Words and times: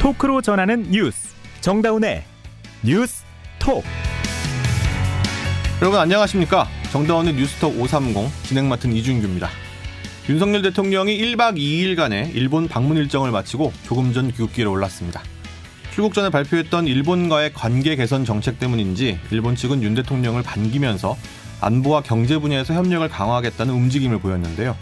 토크로 0.00 0.40
전하는 0.40 0.90
뉴스. 0.90 1.34
정다운의 1.60 2.24
뉴스 2.82 3.22
톡. 3.58 3.84
여러분 5.82 6.00
안녕하십니까? 6.00 6.66
정다운의 6.90 7.34
뉴스톡 7.34 7.78
530 7.78 8.44
진행 8.44 8.70
맡은 8.70 8.94
이준규입니다. 8.94 9.50
윤석열 10.30 10.62
대통령이 10.62 11.18
1박 11.18 11.58
2일간의 11.58 12.34
일본 12.34 12.66
방문 12.66 12.96
일정을 12.96 13.30
마치고 13.30 13.74
조금 13.82 14.14
전 14.14 14.32
귀국길에 14.32 14.64
올랐습니다. 14.64 15.22
출국 15.92 16.14
전에 16.14 16.30
발표했던 16.30 16.86
일본과의 16.86 17.52
관계 17.52 17.94
개선 17.94 18.24
정책 18.24 18.58
때문인지 18.58 19.20
일본 19.30 19.54
측은 19.54 19.82
윤 19.82 19.94
대통령을 19.94 20.42
반기면서 20.42 21.18
안보와 21.60 22.00
경제 22.00 22.38
분야에서 22.38 22.72
협력을 22.72 23.06
강화하겠다는 23.06 23.74
움직임을 23.74 24.18
보였는데요. 24.20 24.74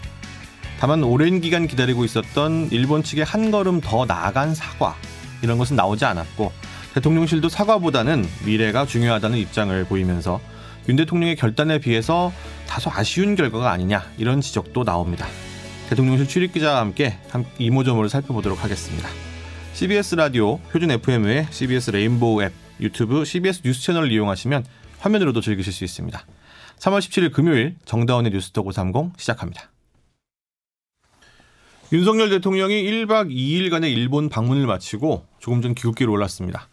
다만 0.79 1.03
오랜 1.03 1.41
기간 1.41 1.67
기다리고 1.67 2.05
있었던 2.05 2.69
일본 2.71 3.03
측의 3.03 3.25
한 3.25 3.51
걸음 3.51 3.81
더 3.81 4.05
나아간 4.05 4.55
사과 4.55 4.95
이런 5.41 5.57
것은 5.57 5.75
나오지 5.75 6.05
않았고 6.05 6.53
대통령실도 6.93 7.49
사과보다는 7.49 8.25
미래가 8.45 8.85
중요하다는 8.85 9.37
입장을 9.39 9.83
보이면서 9.83 10.39
윤 10.87 10.95
대통령의 10.95 11.35
결단에 11.35 11.79
비해서 11.79 12.31
다소 12.65 12.89
아쉬운 12.93 13.35
결과가 13.35 13.71
아니냐 13.71 14.05
이런 14.17 14.39
지적도 14.39 14.85
나옵니다. 14.85 15.27
대통령실 15.89 16.29
출입 16.29 16.53
기자와 16.53 16.79
함께 16.79 17.17
이모저모를 17.57 18.09
살펴보도록 18.09 18.63
하겠습니다. 18.63 19.09
CBS 19.73 20.15
라디오 20.15 20.59
표준 20.71 20.91
FM의 20.91 21.47
CBS 21.49 21.91
레인보우 21.91 22.41
앱 22.41 22.53
유튜브 22.79 23.25
CBS 23.25 23.63
뉴스 23.65 23.81
채널을 23.81 24.13
이용하시면 24.13 24.63
화면으로도 24.99 25.41
즐기실 25.41 25.73
수 25.73 25.83
있습니다. 25.83 26.25
3월 26.79 26.99
17일 26.99 27.33
금요일 27.33 27.75
정다운의 27.83 28.31
뉴스톡 28.31 28.65
530 28.67 29.19
시작합니다. 29.19 29.69
윤석열 31.91 32.29
대통령이 32.29 32.83
1박 32.83 33.31
2일간의 33.31 33.91
일본 33.91 34.29
방문을 34.29 34.67
마치고 34.67 35.25
조금 35.39 35.61
전 35.61 35.73
귀국길에 35.73 36.07
올랐습니다. 36.09 36.67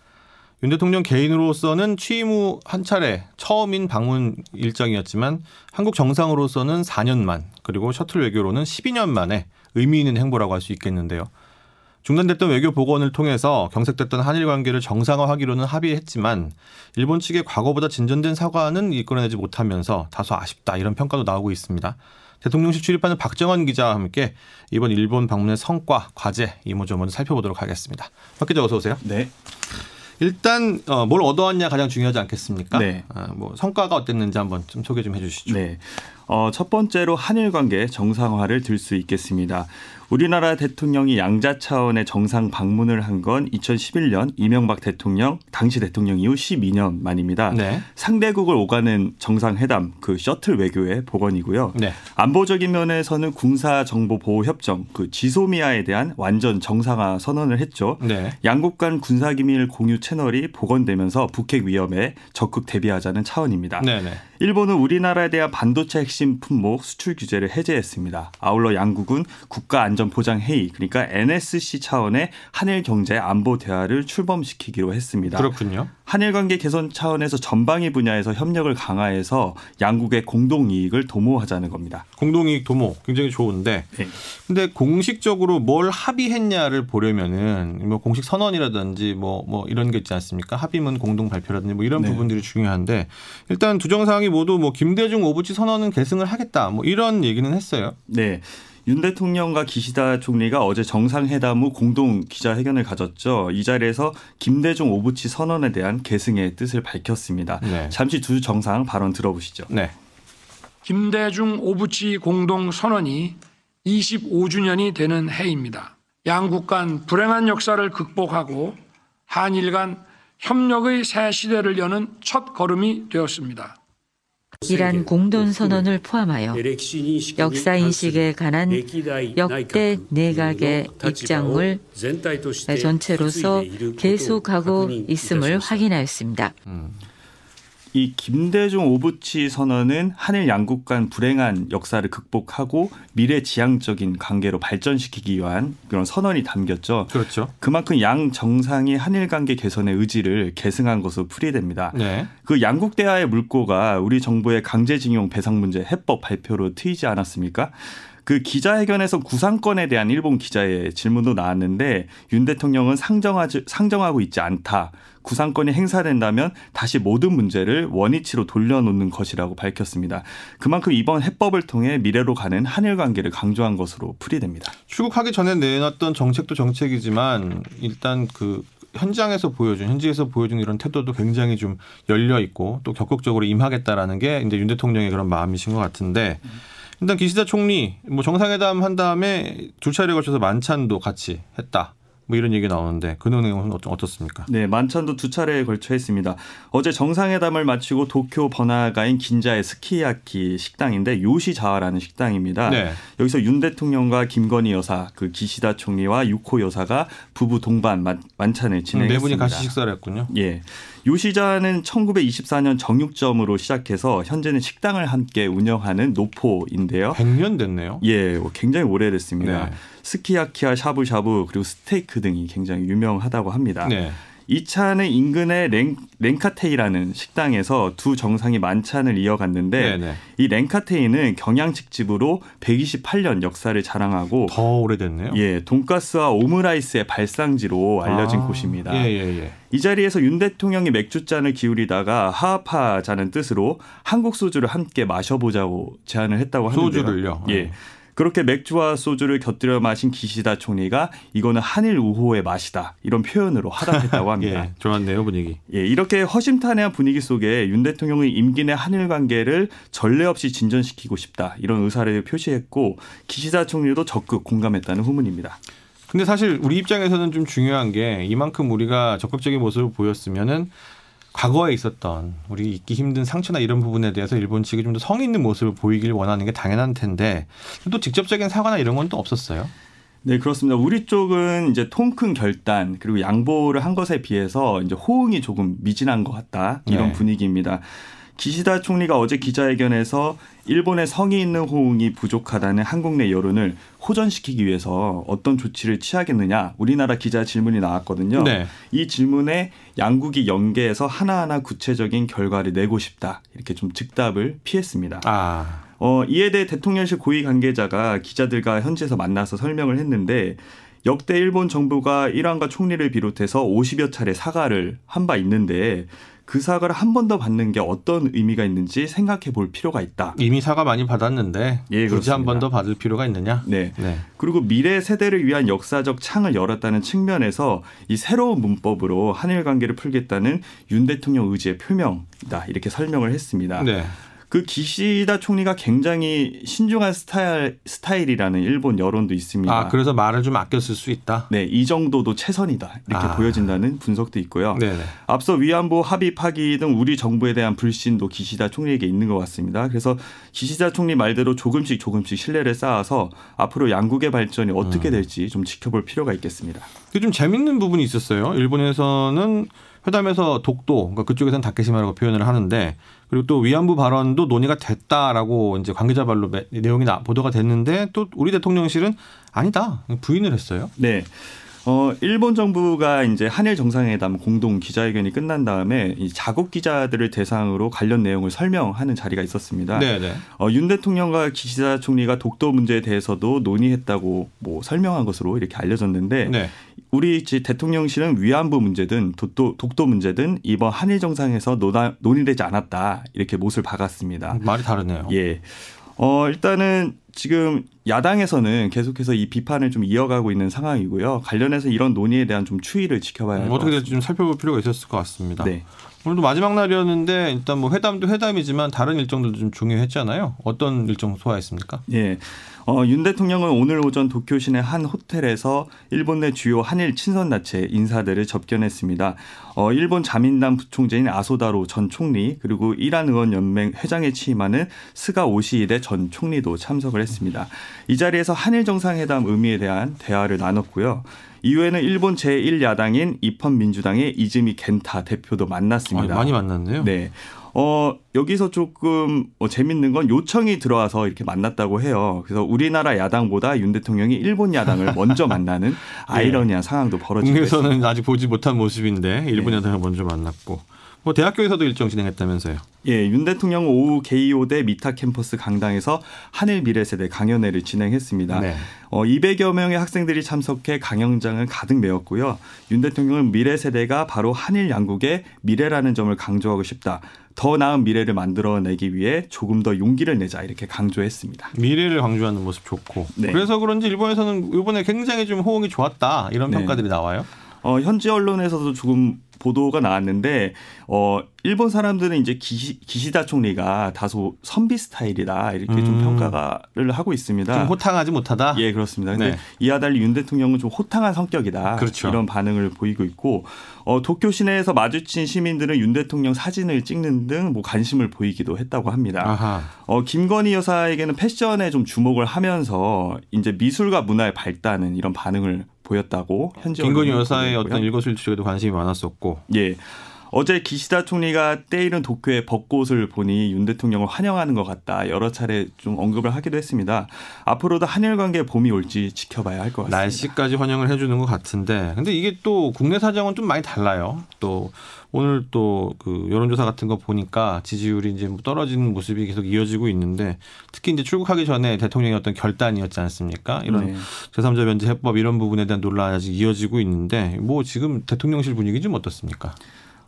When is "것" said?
185.74-185.80, 286.24-286.32, 349.28-349.36, 405.08-405.18, 514.74-514.84, 519.90-520.04, 521.36-521.46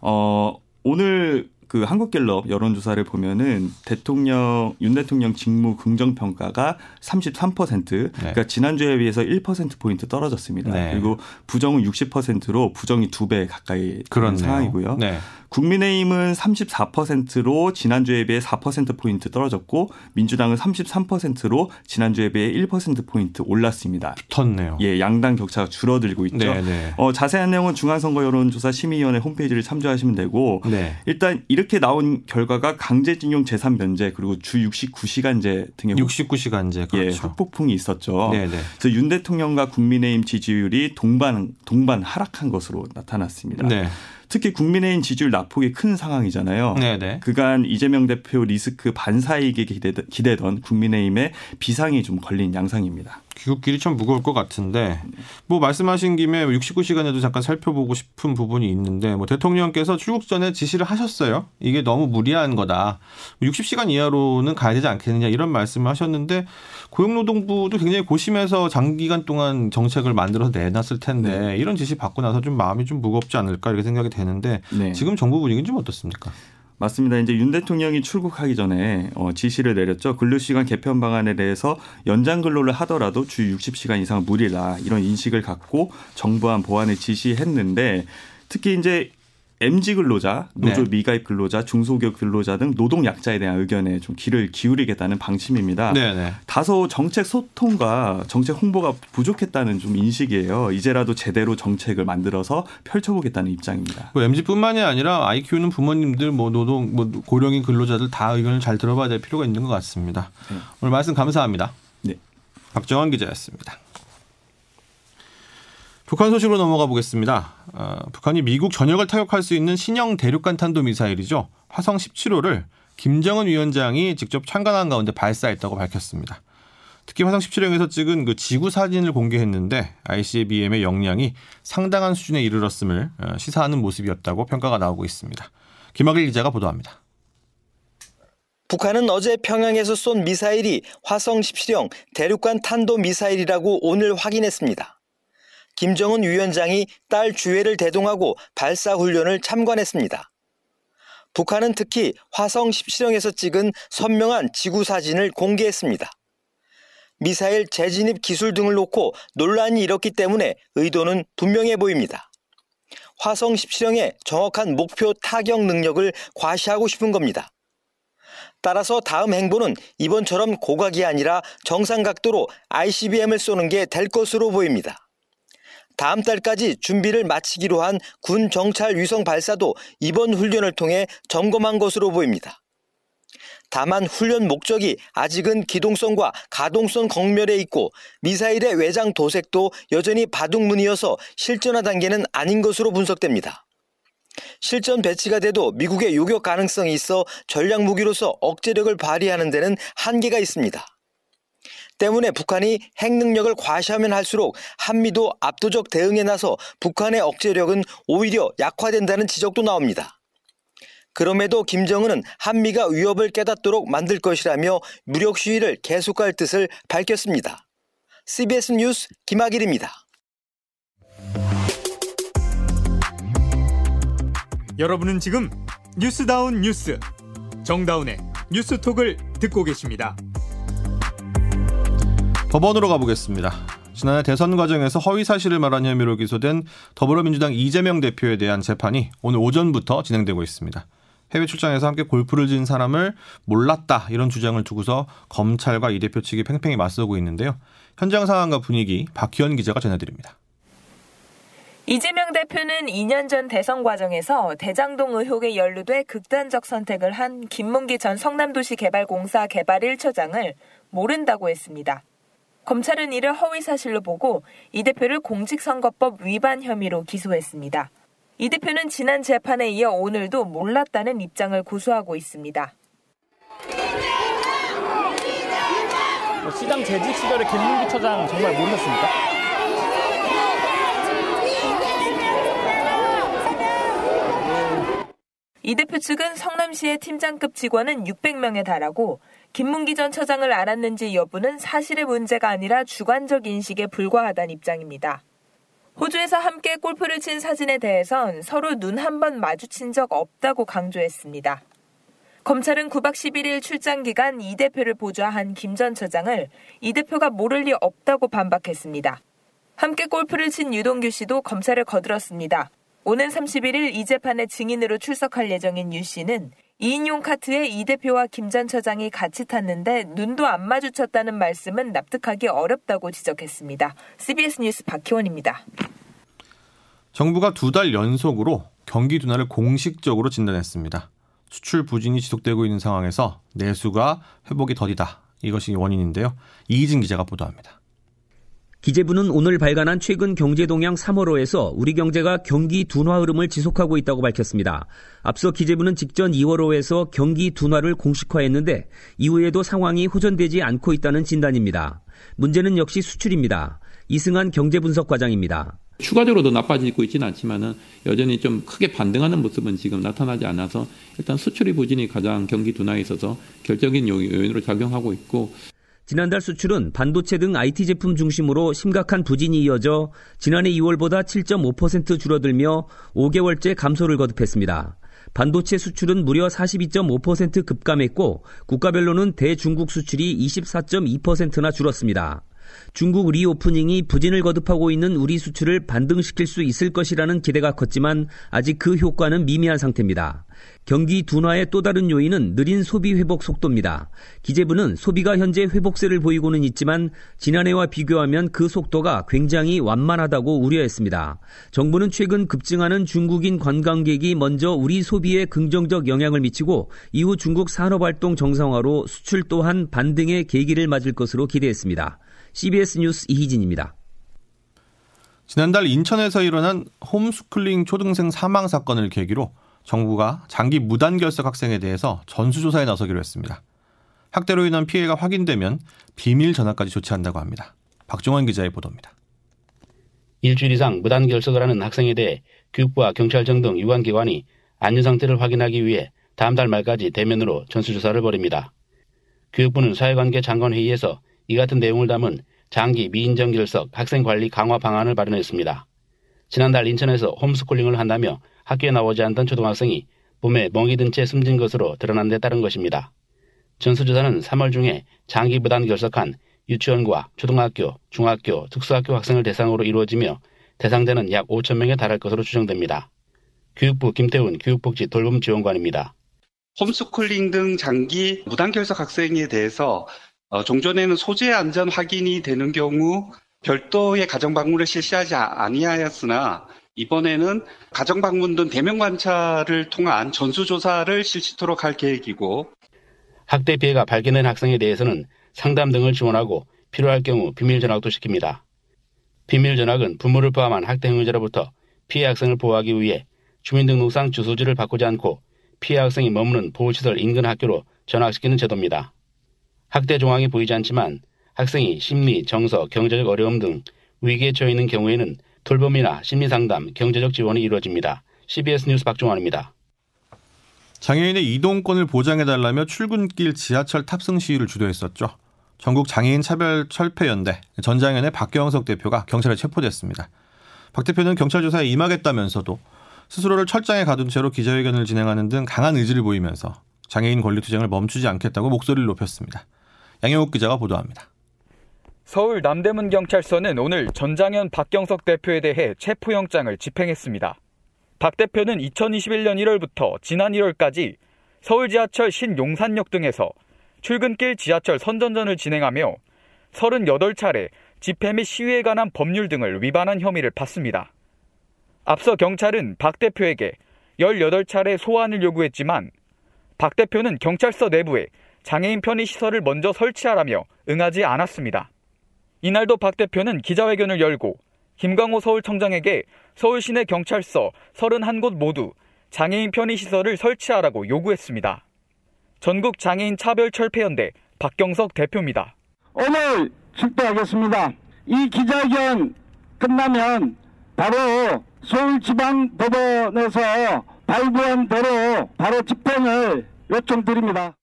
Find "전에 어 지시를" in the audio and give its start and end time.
78.54-79.74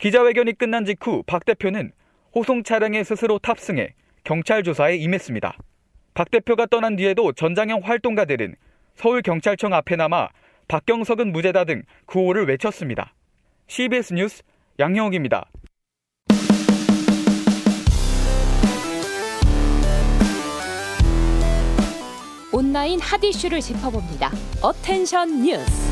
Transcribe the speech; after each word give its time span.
기자회견이 0.00 0.54
끝난 0.54 0.86
직후 0.86 1.22
박 1.26 1.44
대표는 1.44 1.92
호송 2.34 2.62
차량에 2.62 3.04
스스로 3.04 3.38
탑승해 3.38 3.94
경찰 4.24 4.62
조사에 4.62 4.96
임했습니다. 4.96 5.58
박 6.14 6.30
대표가 6.30 6.64
떠난 6.64 6.96
뒤에도 6.96 7.32
전장형 7.32 7.82
활동가들은 7.84 8.54
서울경찰청 8.94 9.74
앞에 9.74 9.96
남아 9.96 10.30
박경석은 10.68 11.32
무죄다 11.32 11.64
등 11.64 11.82
구호를 12.06 12.46
외쳤습니다. 12.46 13.14
CBS 13.66 14.14
뉴스 14.14 14.42
양형욱입니다. 14.78 15.50
온라인 22.52 22.98
핫 23.00 23.22
이슈를 23.22 23.60
짚어봅니다. 23.60 24.30
attention 24.62 25.42
뉴스. 25.42 25.89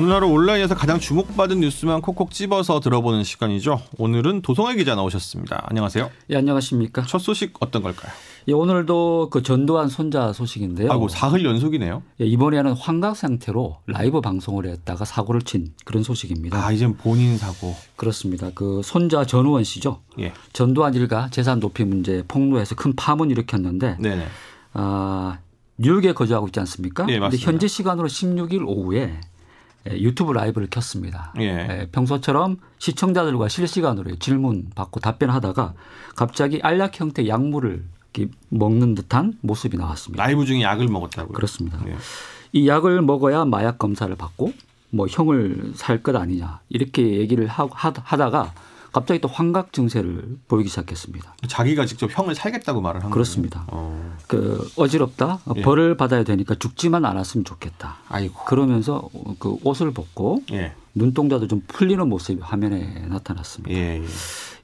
오늘 0.00 0.14
하루 0.14 0.28
온라인에서 0.28 0.74
가장 0.74 0.98
주목받은 0.98 1.60
뉴스만 1.60 2.00
콕콕 2.00 2.30
집어서 2.30 2.80
들어보는 2.80 3.22
시간이죠. 3.22 3.82
오늘은 3.98 4.40
도성애 4.40 4.74
기자 4.74 4.94
나오셨습니다. 4.94 5.66
안녕하세요. 5.68 6.10
예, 6.30 6.36
안녕하십니까. 6.38 7.02
첫 7.02 7.18
소식 7.18 7.52
어떤 7.60 7.82
걸까요? 7.82 8.10
예, 8.48 8.54
오늘도 8.54 9.28
그 9.30 9.42
전두환 9.42 9.90
손자 9.90 10.32
소식인데요. 10.32 10.90
아이고, 10.90 11.08
사흘 11.08 11.44
연속이네요. 11.44 12.02
예, 12.22 12.24
이번에는 12.24 12.72
환각 12.72 13.14
상태로 13.14 13.80
라이브 13.88 14.22
방송을 14.22 14.64
했다가 14.68 15.04
사고를 15.04 15.42
친 15.42 15.74
그런 15.84 16.02
소식입니다. 16.02 16.56
아, 16.56 16.72
이젠 16.72 16.96
본인 16.96 17.36
사고. 17.36 17.76
그렇습니다. 17.96 18.50
그 18.54 18.80
손자 18.82 19.26
전우원 19.26 19.64
씨죠. 19.64 20.00
예. 20.18 20.32
전두환 20.54 20.94
일가 20.94 21.28
재산 21.30 21.60
도피 21.60 21.84
문제 21.84 22.24
폭로해서 22.26 22.74
큰 22.74 22.96
파문 22.96 23.30
일으켰는데 23.30 23.98
네네. 24.00 24.26
아, 24.72 25.40
뉴욕에 25.76 26.14
거주하고 26.14 26.46
있지 26.46 26.58
않습니까? 26.60 27.04
네, 27.04 27.12
근데 27.12 27.20
맞습니다. 27.20 27.46
현지 27.50 27.68
시간으로 27.68 28.08
16일 28.08 28.66
오후에 28.66 29.00
예, 29.00 29.20
유튜브 29.86 30.32
라이브를 30.32 30.68
켰습니다. 30.68 31.32
예. 31.38 31.42
예, 31.44 31.88
평소처럼 31.90 32.58
시청자들과 32.78 33.48
실시간으로 33.48 34.16
질문 34.16 34.70
받고 34.74 35.00
답변하다가 35.00 35.74
갑자기 36.16 36.60
알약 36.62 37.00
형태 37.00 37.26
약물을 37.26 37.82
먹는 38.50 38.94
듯한 38.94 39.38
모습이 39.40 39.76
나왔습니다. 39.76 40.22
라이브 40.22 40.44
중에 40.44 40.62
약을 40.62 40.88
먹었다고요? 40.88 41.32
그렇습니다. 41.32 41.78
예. 41.86 41.96
이 42.52 42.68
약을 42.68 43.00
먹어야 43.02 43.44
마약 43.44 43.78
검사를 43.78 44.14
받고 44.14 44.52
뭐 44.90 45.06
형을 45.08 45.72
살 45.76 46.02
것 46.02 46.16
아니냐 46.16 46.60
이렇게 46.68 47.18
얘기를 47.18 47.46
하다가 47.46 48.52
갑자기 48.92 49.20
또 49.20 49.28
환각 49.28 49.72
증세를 49.72 50.38
보이기 50.48 50.68
시작했습니다. 50.68 51.34
자기가 51.48 51.86
직접 51.86 52.10
형을 52.10 52.34
살겠다고 52.34 52.80
말을 52.80 53.04
한 53.04 53.10
그렇습니다. 53.10 53.64
어. 53.68 54.16
그 54.26 54.68
어지럽다 54.76 55.40
예. 55.56 55.62
벌을 55.62 55.96
받아야 55.96 56.24
되니까 56.24 56.54
죽지만 56.54 57.04
않았으면 57.04 57.44
좋겠다. 57.44 57.98
아이고. 58.08 58.44
그러면서 58.44 59.08
그 59.38 59.56
옷을 59.64 59.92
벗고 59.92 60.42
예. 60.52 60.72
눈동자도 60.94 61.46
좀 61.46 61.62
풀리는 61.68 62.06
모습이 62.08 62.40
화면에 62.40 63.06
나타났습니다. 63.08 63.72
예, 63.74 64.02
예. 64.02 64.04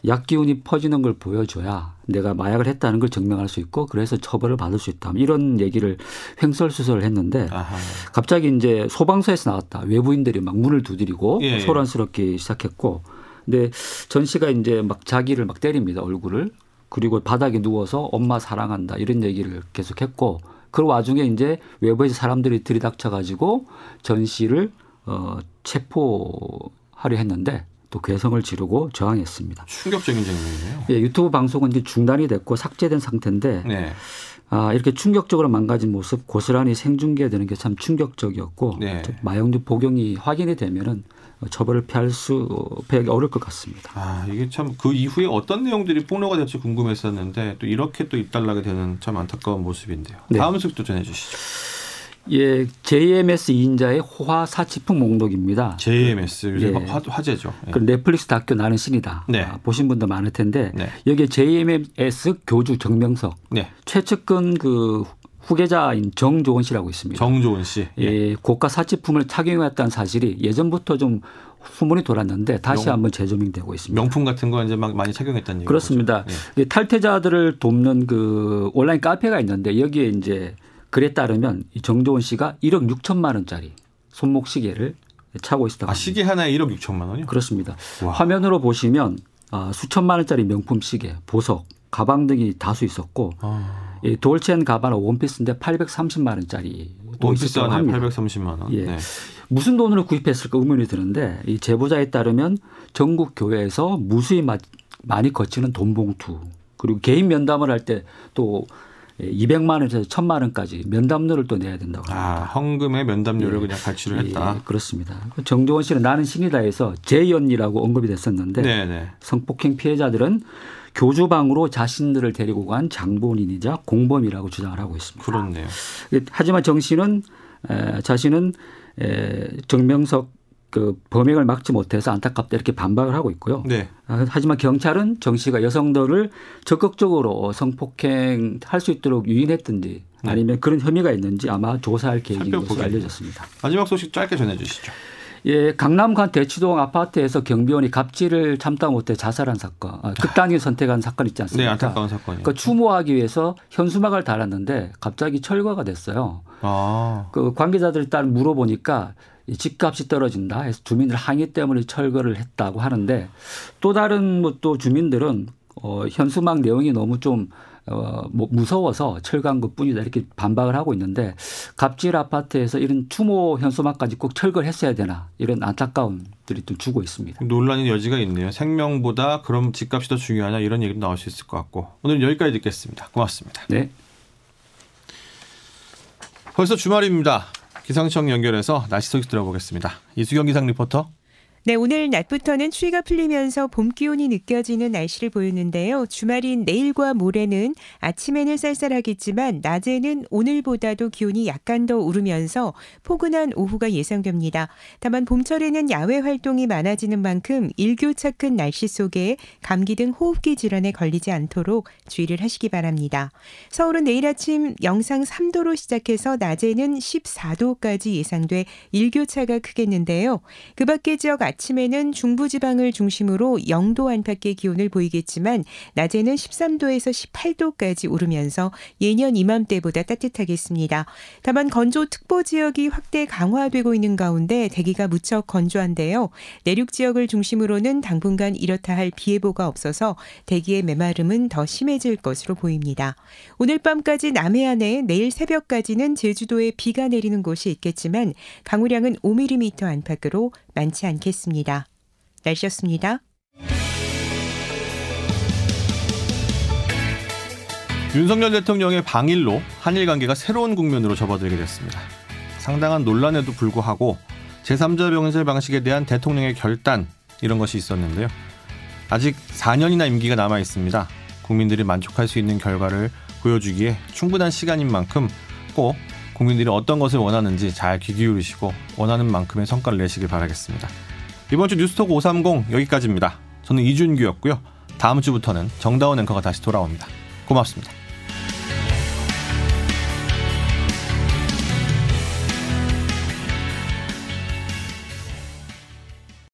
약 0.07 0.27
기운이 0.27 0.61
퍼지는 0.61 1.03
걸 1.03 1.15
보여줘야 1.15 1.95
내가 2.07 2.35
마약을 2.35 2.67
했다는 2.67 3.01
걸 3.01 3.09
증명할 3.09 3.49
수 3.49 3.61
있고 3.61 3.87
그래서 3.87 4.17
처벌을 4.17 4.57
받을 4.57 4.79
수 4.79 4.91
있다. 4.91 5.12
이런 5.17 5.61
얘기를 5.61 5.97
횡설수설을 6.43 7.03
했는데 7.03 7.49
아하. 7.51 7.77
갑자기 8.12 8.55
이제 8.55 8.87
소방서에서 8.91 9.51
나왔다. 9.51 9.83
외부인들이 9.87 10.41
막 10.41 10.57
문을 10.57 10.83
두드리고 10.83 11.41
예, 11.43 11.55
예. 11.55 11.61
소란스럽게 11.61 12.37
시작했고 12.37 13.03
근데 13.47 13.71
전 14.11 14.27
씨가 14.27 14.51
이제 14.51 14.83
막 14.83 15.07
자기를 15.07 15.47
막 15.47 15.61
때립니다. 15.61 16.03
얼굴을. 16.03 16.51
그리고 16.89 17.21
바닥에 17.21 17.61
누워서 17.61 18.03
엄마 18.13 18.39
사랑한다 18.39 18.97
이런 18.97 19.23
얘기를 19.25 19.63
계속 19.73 20.03
했고 20.03 20.41
그 20.71 20.83
와중에 20.85 21.23
이제 21.23 21.59
외부에서 21.81 22.15
사람들이 22.15 22.63
들이닥쳐 22.63 23.11
가지고 23.11 23.67
전 24.03 24.25
씨를 24.27 24.71
어 25.07 25.39
체포하려 25.65 27.17
했는데 27.17 27.65
또 27.91 28.01
괴성을 28.01 28.41
지르고 28.43 28.91
저항했습니다. 28.93 29.65
충격적인 29.67 30.25
장면이네요. 30.25 30.85
예, 30.91 31.01
유튜브 31.01 31.31
방송은 31.31 31.71
이제 31.71 31.83
중단이 31.83 32.29
됐고 32.29 32.57
삭제된 32.57 32.99
상태인데 33.01 33.63
네. 33.67 33.93
아, 34.49 34.73
이렇게 34.73 34.95
충격적으로 34.95 35.49
망가진 35.49 35.91
모습 35.93 36.27
고스란히 36.27 36.75
생중계되는 36.75 37.47
게 37.47 37.57
참 37.57 37.75
충격적이었고 37.77 38.77
네. 38.81 39.03
마약류 39.23 39.61
복용이 39.65 40.15
확인이 40.17 40.55
되면은 40.57 41.05
처벌을 41.51 41.87
피할 41.87 42.11
수 42.11 42.66
피하기 42.88 43.09
어려울 43.11 43.31
것 43.31 43.40
같습니다. 43.40 43.90
아, 43.94 44.27
이게 44.31 44.49
참 44.49 44.75
그 44.79 44.92
이후에 44.92 45.27
어떤 45.27 45.62
내용들이 45.64 46.05
폭로가 46.07 46.37
될지 46.37 46.59
궁금했었는데 46.59 47.57
또 47.59 47.66
이렇게 47.66 48.09
또 48.09 48.16
입달나게 48.16 48.62
되는 48.62 48.96
참 49.01 49.16
안타까운 49.16 49.62
모습인데요. 49.62 50.18
네. 50.31 50.38
다음 50.38 50.55
소식도 50.59 50.83
전해 50.85 51.03
주시죠. 51.03 51.37
예, 52.33 52.66
JMS 52.83 53.53
2인자의 53.53 54.03
호화 54.05 54.46
사치품 54.46 54.99
목록입니다. 54.99 55.77
JMS 55.77 56.46
요새 56.46 56.68
예. 56.68 56.72
화, 56.72 57.01
화제죠. 57.07 57.53
예. 57.68 57.70
그 57.70 57.79
넷플릭스 57.79 58.27
다큐 58.27 58.55
나는 58.57 58.77
신이다. 58.77 59.27
네. 59.29 59.42
아, 59.42 59.59
보신 59.62 59.87
분도 59.87 60.09
많을 60.09 60.33
텐데 60.33 60.72
네. 60.75 60.88
여기에 61.07 61.29
JMS 61.29 62.40
교주 62.46 62.79
정명석 62.79 63.37
네. 63.51 63.70
최측근 63.85 64.55
그 64.55 65.05
후계자인 65.47 66.11
정조원 66.15 66.63
씨라고 66.63 66.91
있습니다. 66.91 67.19
정조은 67.19 67.63
씨. 67.65 67.87
예, 67.99 68.35
고가 68.35 68.69
사치품을 68.69 69.29
착용했다는 69.29 69.91
사실이 69.91 70.39
예전부터 70.41 70.97
좀 70.99 71.21
후문이 71.61 72.03
돌았는데 72.05 72.61
다시 72.61 72.87
명- 72.87 72.95
한번 72.95 73.11
재조명되고 73.13 73.75
있습니다. 73.75 74.01
명품 74.01 74.25
같은 74.25 74.51
거 74.51 74.63
이제 74.65 74.77
막 74.77 74.95
많이 74.97 75.13
착용했다는 75.13 75.61
얘기죠. 75.63 75.69
그렇습니다. 75.69 76.25
예. 76.59 76.63
이 76.63 76.69
탈퇴자들을 76.69 77.59
돕는 77.61 78.07
그 78.07 78.71
온라인 78.75 79.01
카페가 79.01 79.39
있는데 79.41 79.79
여기에 79.81 80.09
이제 80.11 80.55
글에 80.91 81.15
따르면 81.15 81.65
이 81.75 81.81
정조원 81.81 82.21
씨가 82.21 82.57
1억 82.63 82.89
6천만 82.91 83.35
원짜리 83.35 83.73
손목 84.11 84.47
시계를 84.49 84.95
차고 85.43 85.67
있었다고 85.67 85.91
아, 85.91 85.93
합니다. 85.93 86.01
시계 86.03 86.23
하나에 86.23 86.53
1억 86.57 86.75
6천만 86.77 87.09
원이요? 87.09 87.27
그렇습니다. 87.27 87.77
와. 88.03 88.13
화면으로 88.13 88.61
보시면 88.61 89.19
아, 89.53 89.71
수천만 89.75 90.19
원짜리 90.19 90.45
명품 90.45 90.81
시계, 90.81 91.15
보석, 91.27 91.67
가방 91.91 92.27
등이 92.27 92.55
다수 92.59 92.85
있었고 92.85 93.33
아, 93.41 93.86
이 94.05 94.17
돌첸 94.17 94.65
가방은 94.65 94.99
원피스인데 94.99 95.55
830만 95.59 96.29
원짜리 96.29 96.91
또 97.21 97.29
원피스 97.29 97.59
하나에 97.59 97.77
합니다. 97.79 97.99
830만 98.01 98.47
원. 98.61 98.73
예. 98.73 98.85
네. 98.85 98.99
무슨 99.49 99.77
돈으로 99.77 100.07
구입했을까 100.07 100.59
의문이 100.59 100.87
드는데 100.87 101.41
이 101.47 101.59
제보자에 101.59 102.11
따르면 102.11 102.59
전국 102.93 103.33
교회에서 103.37 103.97
무수히 103.97 104.43
마- 104.43 104.59
많이 105.05 105.33
거치는 105.33 105.73
돈 105.73 105.95
봉투 105.95 106.41
그리고 106.77 106.99
개인 107.01 107.29
면담을 107.29 107.71
할 107.71 107.85
때 107.85 108.03
또 108.35 108.67
200만 109.19 109.71
원에서 109.71 110.03
1000만 110.03 110.43
원까지 110.43 110.83
면담료를 110.89 111.47
또 111.47 111.57
내야 111.57 111.79
된다고 111.79 112.05
합니다. 112.13 112.43
아, 112.43 112.45
헌금에 112.45 113.03
면담료를 113.05 113.57
예. 113.57 113.61
그냥 113.61 113.79
발치를 113.83 114.19
했다. 114.27 114.57
예, 114.57 114.61
그렇습니다. 114.67 115.17
정조원 115.47 115.83
씨는 115.83 116.03
나는 116.03 116.25
신이다에서 116.25 116.95
재연이라고 117.01 117.83
언급이 117.83 118.09
됐었는데 118.09 118.61
네, 118.61 118.85
네. 118.85 119.07
성폭행 119.21 119.79
피해자들은 119.79 120.43
교주방으로 120.97 121.69
자신들을 121.71 122.33
데리고 122.33 122.67
간 122.67 122.91
장본인이자 122.91 123.83
공범이라고 123.85 124.51
주장을 124.51 124.77
하고 124.81 124.97
있습니다. 124.97 125.25
그렇네요. 125.25 125.67
하지만 126.31 126.63
정 126.63 126.81
씨는 126.81 127.23
에, 127.71 128.01
자신은 128.01 128.55
에, 129.01 129.49
정명석 129.69 130.35
그 130.71 130.99
범행을 131.11 131.45
막지 131.45 131.73
못해서 131.73 132.11
안타깝다 132.11 132.57
이렇게 132.57 132.73
반박을 132.73 133.15
하고 133.15 133.31
있고요. 133.31 133.63
네. 133.67 133.89
아, 134.09 134.27
하지만 134.29 134.57
경찰은 134.57 135.21
정 135.21 135.37
씨가 135.37 135.63
여성들을 135.63 136.31
적극적으로 136.65 137.53
성폭행 137.53 138.61
할 138.65 138.81
수 138.81 138.91
있도록 138.91 139.29
유인했든지 139.29 140.03
네. 140.25 140.31
아니면 140.31 140.61
그런 140.61 140.81
혐의가 140.81 141.13
있는지 141.13 141.49
아마 141.49 141.81
조사할 141.81 142.23
계획인 142.23 142.51
것으로. 142.51 142.83
알려졌습니다. 142.85 143.47
마지막 143.63 143.87
소식 143.87 144.13
짧게 144.13 144.37
전해 144.37 144.57
주시죠. 144.57 144.93
예, 145.47 145.75
강남관 145.77 146.33
대치동 146.33 146.79
아파트에서 146.79 147.43
경비원이 147.45 147.91
갑질을 147.93 148.59
참다 148.59 148.91
못해 148.91 149.15
자살한 149.15 149.57
사건, 149.57 150.01
아, 150.03 150.13
극단을 150.21 150.59
선택한 150.59 151.01
사건 151.01 151.29
있지 151.29 151.41
않습니까? 151.43 151.65
네, 151.65 151.73
안타까운 151.73 152.09
사건이요. 152.09 152.43
그 152.43 152.53
추모하기 152.53 153.15
위해서 153.15 153.55
현수막을 153.71 154.25
달았는데 154.25 154.93
갑자기 155.01 155.41
철거가 155.41 155.85
됐어요. 155.85 156.43
아, 156.63 157.29
그 157.31 157.55
관계자들이 157.55 158.11
따로 158.11 158.27
물어보니까 158.27 159.15
이 159.47 159.57
집값이 159.57 160.09
떨어진다 160.09 160.63
해서 160.63 160.81
주민들 160.83 161.15
항의 161.15 161.53
때문에 161.53 161.83
철거를 161.83 162.37
했다고 162.37 162.81
하는데 162.81 163.29
또 163.81 163.93
다른 163.93 164.43
뭐 164.43 164.57
또 164.61 164.77
주민들은 164.77 165.47
어, 165.83 166.07
현수막 166.11 166.61
내용이 166.61 166.91
너무 166.93 167.21
좀 167.21 167.49
어, 167.88 168.29
뭐 168.33 168.49
무서워서 168.51 169.20
철거한 169.20 169.61
것 169.61 169.77
뿐이다 169.77 170.01
이렇게 170.01 170.25
반박을 170.37 170.75
하고 170.75 170.92
있는데 170.92 171.35
갑질 171.77 172.16
아파트에서 172.16 172.79
이런 172.79 173.07
추모 173.09 173.59
현수막까지 173.59 174.16
꼭 174.16 174.35
철거를 174.35 174.66
했어야 174.66 174.94
되나 174.94 175.29
이런 175.38 175.62
안타까움들이 175.62 176.62
좀 176.62 176.77
주고 176.79 177.03
있습니다. 177.03 177.44
논란의 177.44 177.88
여지가 177.88 178.18
있네요. 178.20 178.51
생명보다 178.51 179.42
그럼 179.42 179.72
집값이 179.72 180.09
더 180.09 180.16
중요하냐 180.16 180.59
이런 180.61 180.83
얘기도 180.83 180.99
나올 181.01 181.16
수 181.16 181.29
있을 181.29 181.46
것 181.46 181.57
같고 181.59 181.88
오늘 182.03 182.22
여기까지 182.22 182.53
듣겠습니다. 182.53 183.09
고맙습니다. 183.12 183.62
네. 183.68 183.90
벌써 186.55 186.75
주말입니다. 186.75 187.46
기상청 187.85 188.31
연결해서 188.31 188.87
날씨 188.88 189.11
소식 189.11 189.29
들어보겠습니다. 189.29 189.92
이수경 190.16 190.46
기상 190.46 190.66
리포터. 190.66 191.16
네, 191.67 191.75
오늘 191.75 192.11
낮부터는 192.11 192.71
추위가 192.71 193.03
풀리면서 193.03 193.67
봄 193.67 193.89
기온이 193.89 194.29
느껴지는 194.29 194.93
날씨를 194.93 195.31
보였는데요. 195.31 196.07
주말인 196.07 196.65
내일과 196.65 197.13
모레는 197.13 197.75
아침에는 197.99 198.57
쌀쌀하겠지만 198.57 199.63
낮에는 199.65 200.27
오늘보다도 200.31 201.09
기온이 201.09 201.49
약간 201.49 201.87
더 201.87 201.97
오르면서 201.97 202.73
포근한 203.03 203.51
오후가 203.57 203.91
예상됩니다. 203.91 204.69
다만 205.01 205.25
봄철에는 205.25 205.91
야외 205.91 206.21
활동이 206.21 206.69
많아지는 206.69 207.21
만큼 207.21 207.69
일교차 207.77 208.31
큰 208.31 208.55
날씨 208.55 208.87
속에 208.87 209.37
감기 209.61 209.97
등 209.97 210.11
호흡기 210.11 210.55
질환에 210.55 210.93
걸리지 210.93 211.33
않도록 211.33 211.89
주의를 212.07 212.43
하시기 212.43 212.69
바랍니다. 212.69 213.33
서울은 213.71 214.05
내일 214.05 214.25
아침 214.25 214.77
영상 214.85 215.25
3도로 215.25 215.77
시작해서 215.77 216.37
낮에는 216.37 217.01
14도까지 217.01 218.13
예상돼 218.13 218.67
일교차가 218.93 219.59
크겠는데요. 219.59 220.43
그 220.77 220.85
밖의 220.85 221.19
지역 221.19 221.43
아침에는 221.57 222.12
중부지방을 222.12 222.92
중심으로 222.92 223.59
0도 223.66 224.12
안팎의 224.12 224.55
기온을 224.55 224.88
보이겠지만 224.90 225.64
낮에는 225.95 226.35
13도에서 226.35 227.11
18도까지 227.33 228.11
오르면서 228.11 228.73
예년 229.01 229.37
이맘때보다 229.37 230.03
따뜻하겠습니다. 230.03 231.07
다만 231.42 231.71
건조특보 231.71 232.42
지역이 232.42 232.88
확대 232.88 233.25
강화되고 233.25 233.95
있는 233.95 234.16
가운데 234.16 234.69
대기가 234.69 235.09
무척 235.09 235.47
건조한데요. 235.47 236.31
내륙 236.64 236.92
지역을 236.92 237.27
중심으로는 237.27 238.03
당분간 238.03 238.55
이렇다 238.55 238.95
할 238.97 239.07
비 239.16 239.33
예보가 239.33 239.66
없어서 239.66 240.16
대기의 240.45 240.83
메마름은 240.83 241.49
더 241.49 241.64
심해질 241.64 242.16
것으로 242.16 242.55
보입니다. 242.55 243.16
오늘 243.57 243.79
밤까지 243.79 244.33
남해안에 244.33 245.03
내일 245.03 245.31
새벽까지는 245.31 246.16
제주도에 246.16 246.73
비가 246.77 247.09
내리는 247.09 247.42
곳이 247.42 247.71
있겠지만 247.71 248.35
강우량은 248.64 249.16
5mm 249.23 249.85
안팎으로 249.85 250.53
많지 250.75 251.07
않겠습니다. 251.07 251.46
날씨였습니다. 252.45 253.21
윤석열 258.15 258.51
대통령의 258.51 259.03
방일로 259.03 259.61
한일 259.81 260.07
관계가 260.07 260.35
새로운 260.35 260.75
국면으로 260.75 261.15
접어들게 261.15 261.57
됐습니다. 261.57 262.01
상당한 262.59 263.05
논란에도 263.05 263.53
불구하고 263.53 264.17
제3자 264.63 265.11
병실 265.11 265.45
방식에 265.45 265.81
대한 265.81 266.07
대통령의 266.07 266.55
결단 266.55 267.07
이런 267.43 267.59
것이 267.59 267.77
있었는데요. 267.77 268.29
아직 269.11 269.37
4년이나 269.49 270.07
임기가 270.09 270.35
남아 270.35 270.59
있습니다. 270.61 271.09
국민들이 271.43 271.85
만족할 271.85 272.27
수 272.27 272.39
있는 272.39 272.59
결과를 272.59 273.11
보여주기에 273.43 273.97
충분한 274.13 274.51
시간인 274.51 274.89
만큼 274.89 275.29
꼭 275.75 275.95
국민들이 276.33 276.69
어떤 276.69 276.99
것을 276.99 277.19
원하는지 277.19 277.73
잘 277.75 277.99
귀 277.99 278.15
기울이시고 278.15 278.73
원하는 278.97 279.31
만큼의 279.31 279.67
성과를 279.67 279.99
내시길 279.99 280.29
바라겠습니다. 280.29 280.89
이번 281.53 281.69
주 281.69 281.77
뉴스톡 281.77 282.11
530 282.11 282.73
여기까지입니다. 282.73 283.39
저는 283.63 283.83
이준규였고요. 283.85 284.61
다음 284.99 285.21
주부터는 285.21 285.71
정다운 285.79 286.19
앵커가 286.19 286.41
다시 286.41 286.61
돌아옵니다. 286.63 287.07
고맙습니다. 287.47 288.06